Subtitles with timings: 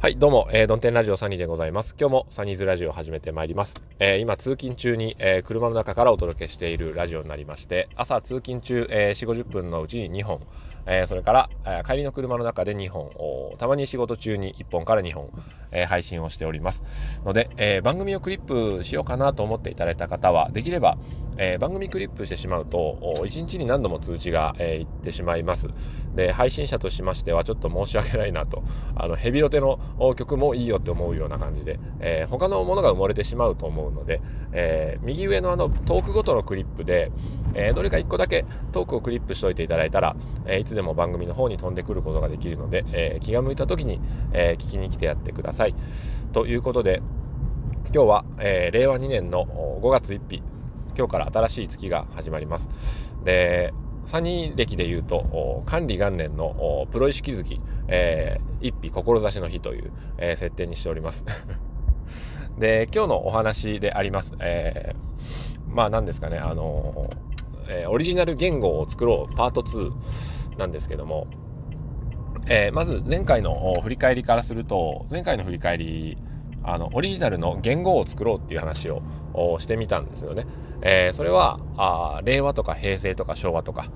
[0.00, 1.96] はい、どうも、えー、ドンテンラジオサニーでございます。
[1.98, 3.74] 今日もサニーズラジオを始めてまいります。
[3.98, 10.40] えー、今、通勤中に、えー、車の中からお届けしているラジオになりまして、朝通勤中、えー、4、50分のうちに2本、
[10.90, 13.10] えー、それから、え、帰りの車の中で2本、
[13.58, 15.30] たまに仕事中に1本から2本、
[15.70, 16.82] え、配信をしております。
[17.26, 20.96] ので、え、番組をクリップしようかなと思っていただいた方は、できれば、
[21.36, 25.68] え、番組クリップしてしまうと、1日に何度も通知が、えー、いってしまいます。
[26.14, 28.64] で、配信者としましては、ちょっと申し訳ないなと、
[28.96, 29.78] あの、ヘビロテの
[30.16, 34.20] 曲もいいよって思うような感じで、えー、他のものが埋もれてしまうと思うので、
[34.52, 37.12] えー、右上のあの、トークごとのクリップで、
[37.54, 44.00] え、どれか1個だけトークをクリップしておいていただいたら、え、いつでも番組の方に飛んでくることができるので、えー、気が向いた時に、
[44.32, 45.74] えー、聞きに来てやってください。
[46.32, 47.02] ということで、
[47.92, 49.44] 今日は、えー、令和2年の
[49.82, 50.40] 5月1日、
[50.96, 52.70] 今日から新しい月が始まります。
[53.24, 61.26] で、サニー歴で言うと、管理元年のプロ意識月、えー、一日志の日という、えー、設定にしております。
[62.56, 64.36] で、今日のお話であります。
[64.38, 67.10] えー、まあ何ですかね、あの
[67.68, 69.92] え、オリジナル言語を作ろうパート2
[70.58, 71.26] なんですけども、
[72.48, 76.18] えー、まず前回の振り返りからすると、前回の振り返り、
[76.62, 79.02] あの、オリジナルの言語を作ろうっていう話を
[79.58, 80.46] してみたんですよね。
[80.82, 83.86] えー、それはあ令和とか平成とか昭和とか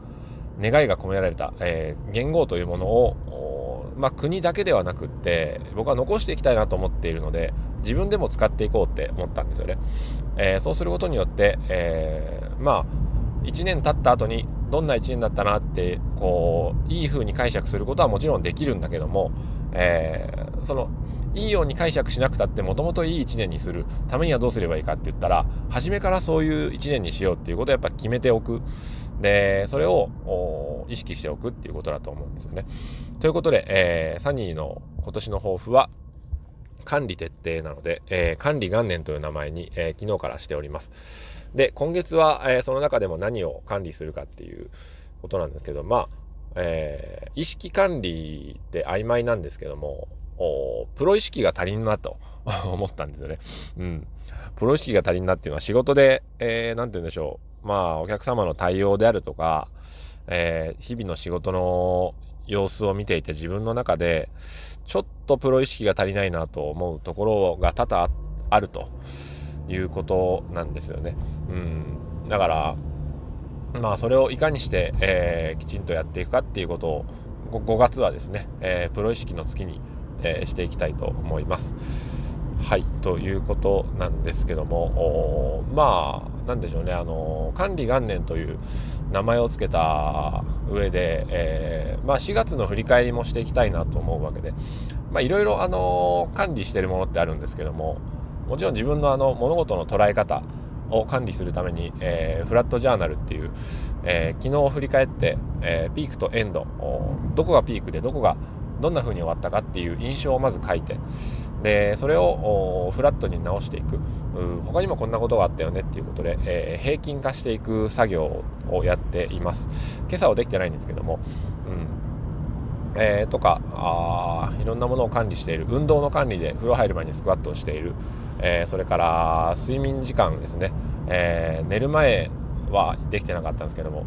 [0.60, 9.78] 願いが込められた、えー、言語というものを、まあ、国だけではなくって僕は残していきたいなと思っているので自分でも使っていこうって思ったんですよね。
[10.36, 12.86] えー、そうすることによって、え、ま
[13.42, 19.30] あ1年経った後にどんな1年だったなってこういい風に解釈することはもちろんできるんだけども、
[19.74, 20.88] えー、その
[21.34, 28.62] いいように解釈しなくたってもともといい1年にするためにはどうすればいいかって言ったら初めからそういう1年にしようっていうことをやっぱ決めておく
[29.20, 32.64] でそれを意識しておくっていうことだと思うんですよね。
[33.20, 35.90] ということで、えー、サニーの今年の抱負は
[36.86, 41.41] 管理徹底なので、えー、管理元年という名前に、えー、昨日からしております。
[41.54, 44.70] で今月は、えその中でも何を管理するかっていう
[45.20, 46.22] ことなんですけどまあ
[46.54, 50.08] えー、意識管理って曖昧なんですけども、
[50.94, 52.16] プロ意識が足りんなと
[52.66, 53.38] 思ったんですよね。
[53.78, 54.06] うん。
[54.56, 57.66] プロ意識が足りんなっていうのは仕事で、えー、なんて言うんでしょう。
[57.66, 59.68] まあ、お客様の対応であるとか、
[60.26, 62.14] えー、日々の仕事の
[62.46, 64.28] 様子を見ていて自分の中で、
[64.84, 68.10] ちょっとプロ意識が足りないなと思うところが多々
[68.50, 68.88] あると
[69.68, 71.16] いうことなんですよね。
[71.50, 72.28] うん。
[72.28, 72.76] だから、
[73.80, 77.04] まあ、それをいかにして、えー、きちんとやっていくかっていうことを
[77.50, 79.80] 5, 月はですね、えー、プロ意識の月に、
[80.22, 81.74] えー、していきたいと思います。
[82.60, 88.58] はい、ということなんですけども、まあ、なんでしょうね、あの、管理元年という
[89.10, 94.54] 名前を付けた上で、えー、まあ、4月の振り返りもしていきたいなと思うわけで、
[95.20, 97.98] いろいろ、管理してるものってあるんですけども、
[98.48, 100.42] もちろん自分のあの、物事の捉え方、
[100.92, 103.50] を管理するために、えー、フラットジャーナルっていう、
[104.04, 106.66] えー、昨日を振り返って、えー、ピークとエンド
[107.34, 108.36] どこがピークでどこが
[108.80, 110.98] どんな風に終わったかっていう印象をまず書いて
[111.62, 113.98] でそれをフラットに直していく。
[114.64, 119.68] 他にもこんなことがあったよねっていうことで、えー、平均化していく作業をやっています。
[120.08, 121.20] 今朝はできてないんですけども、
[122.94, 123.00] うん。
[123.00, 125.66] えー、とかあいろんなものを管理している。
[125.68, 127.92] 運動の管理で風呂入る前にスクワットをしている。
[128.42, 130.72] えー、それから睡眠時間ですね、
[131.08, 132.30] えー、寝る前
[132.70, 134.06] はできてなかったんですけども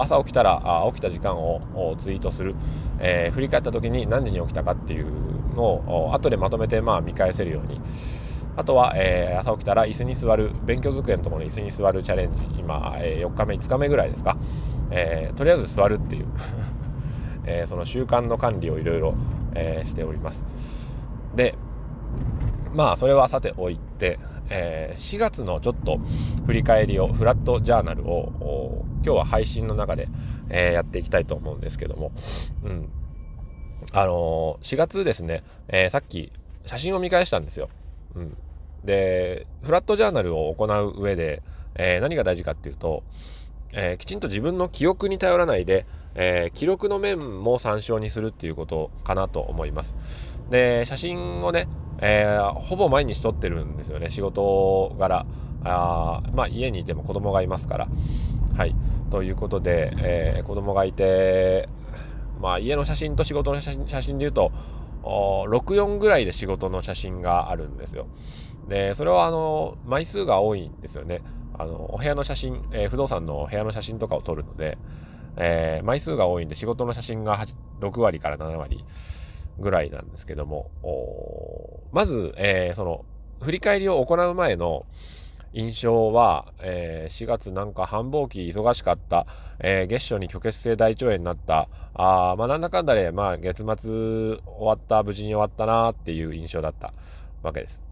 [0.00, 2.54] 朝起きたら起きた時間をツイートする、
[2.98, 5.06] えー、振り返った時に何時に起きたかっていう
[5.54, 7.80] のを後でまとめてまあ見返せるように。
[8.56, 10.52] あとは、えー、朝起きたら椅子に座る。
[10.64, 12.44] 勉強机のところに椅子に座るチャレンジ。
[12.56, 14.36] 今、えー、4日目5日目ぐらいですか、
[14.92, 16.26] えー、とりあえず座るっていう。
[17.46, 19.14] えその習慣の管理をいろいろ
[19.84, 20.46] しております。
[21.34, 21.56] で
[22.74, 24.18] まあそれはさておいて、
[24.50, 25.98] えー、4月のちょっと
[26.46, 30.08] 振り返りをフラットジャーナルを今日は配信の中で、
[30.48, 32.12] えー、やっていきたいと思うんですけども、
[32.64, 32.88] うん、
[33.92, 36.32] あのー、4月ですね、えさっき
[36.66, 37.68] 写真を見返したんですよ。
[38.16, 38.36] うん、
[38.84, 41.42] でフラットジャーナルを行う上で、
[41.76, 43.04] え何が大事かっていうと、
[43.72, 49.94] えきちんと自分の記憶に頼らないで、え記録の面も参照にするっていうことかなと思います。
[50.50, 51.68] で写真をね
[51.98, 54.10] えー、ほぼ毎日撮ってるんですよね。
[54.10, 55.26] 仕事柄。
[55.66, 57.88] あまあ家にいても子供がいますから。
[58.56, 58.74] はい。
[59.10, 61.68] ということで、えー、子供がいて
[62.40, 64.52] まあ家の写真と仕事の写真で言うと
[65.02, 68.06] 64ぐらいで仕事の写真があるんですよ。
[68.68, 71.22] でそれはあの枚数が多いんですよね。
[71.56, 74.76] あのお部屋の写真、えー、不動産の部屋の写真とかを撮るので、
[75.36, 77.46] えー、枚数が多いんで仕事の写真が
[77.80, 78.84] 6割から7割。
[79.58, 80.70] ぐらいなんですけども、
[81.92, 83.04] まず、えー、その、
[83.40, 84.86] 振り返りを行う前の
[85.52, 89.26] 印象は、えー、4月なんか繁忙期忙しかった、
[89.60, 96.92] えー、月初に虚血性大腸炎になった、あまあなんだかんだで、まあ月末終わった、無事に終わったなっていう印象だった
[97.42, 97.82] わけです。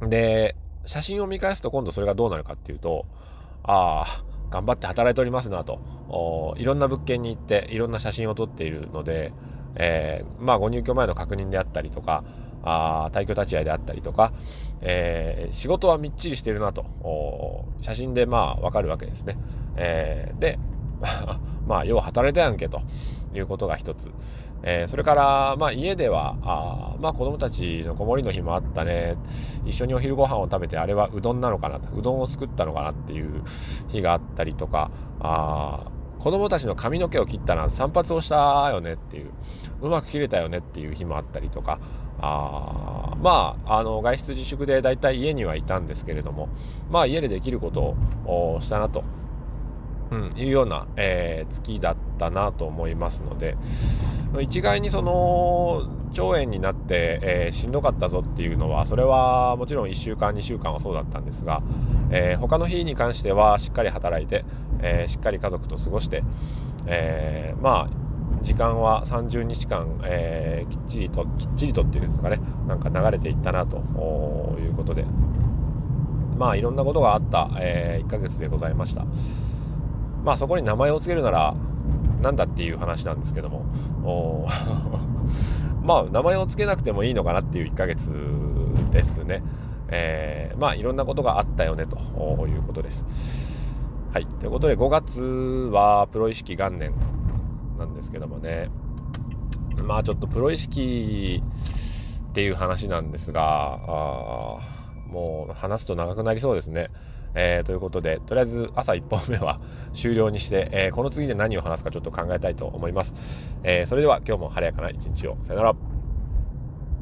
[0.00, 0.56] で、
[0.86, 3.04] 写真を見返すと今度それがどうなるかっていうと、
[3.62, 9.32] ああ、頑張って働いておりますなと、いろんな物件に行っていろんな写真を撮っているので、
[9.76, 12.24] えー、まあご入居前の確認であったりとか、
[12.62, 14.32] あ退去立ち会いであったりとか、
[14.80, 16.84] えー、仕事はみっちりしてるなと、
[17.82, 19.38] 写真でまあわかるわけですね。
[19.76, 20.58] えー、で、
[21.66, 22.80] まあ、よう働いたやんけと
[23.34, 24.10] いうことが一つ。
[24.62, 29.16] えー、それから、まあ、家では、あまあ、子供たちの子守りの日もあったね。
[29.64, 33.42] 一緒にお昼ご飯を食べて、あれはうどんなのかな、うどんを作ったのかなっていう
[33.88, 34.90] 日があったりとか、
[35.20, 35.90] あ
[36.26, 39.30] 子供たちの髪の毛を切ったな、散髪をしたよねっていう、
[39.80, 41.78] うまく切れたよねっていう日もあったりとか、
[42.18, 46.48] あまあ、あの、外出自粛でだいたい家にはいたんですけれども、
[46.90, 47.94] まあ、家でできること
[48.28, 49.04] をしたなと、
[50.10, 53.56] うん、いうような、えー、月だったなと思いますので、
[54.40, 61.62] 一概にその、腸炎になって、えー、しんどかったぞっていうのは、それはもちろん1週間、2週間はそうだったんですが、
[62.10, 64.44] えー、他の日に関してはしっかり働いて、
[64.82, 66.22] えー、しっかり家族と過ごして、
[66.86, 68.06] えー、まあ、
[68.42, 73.78] 時間は30日間、えー、きっちりと、きっちりとっていうんですかね、なんか流れていったなと
[74.58, 75.04] いうことで、
[76.38, 79.04] まあいろんなことがあった、えー、1ヶ月でございました。
[80.24, 81.54] まあそこに名前を付けるなら、
[82.22, 83.64] なんだっていう話なんですけども、
[85.82, 88.12] まあ名前を付けなくてもいいのかなっていう1ヶ月
[88.90, 89.42] ですね。
[89.88, 91.96] えー、まあいろんなことがあったよねと
[92.46, 93.06] いうことです。
[94.16, 94.26] はい。
[94.26, 96.94] ということで5月はプロ意識元年
[97.78, 98.70] なんですけどもね。
[99.82, 101.42] まあちょっとプロ意識
[102.30, 104.58] っていう話なんですが、あ
[105.06, 106.88] もう話すと長くなりそうですね。
[107.34, 109.60] えー、ということで、とりあえず朝1本目は
[109.92, 113.12] 終了にして、えー、この次で何を話すかちょっと考えたいと思います。
[113.64, 115.36] えー、それでは今日も晴れやかな一日を。
[115.42, 115.95] さよなら。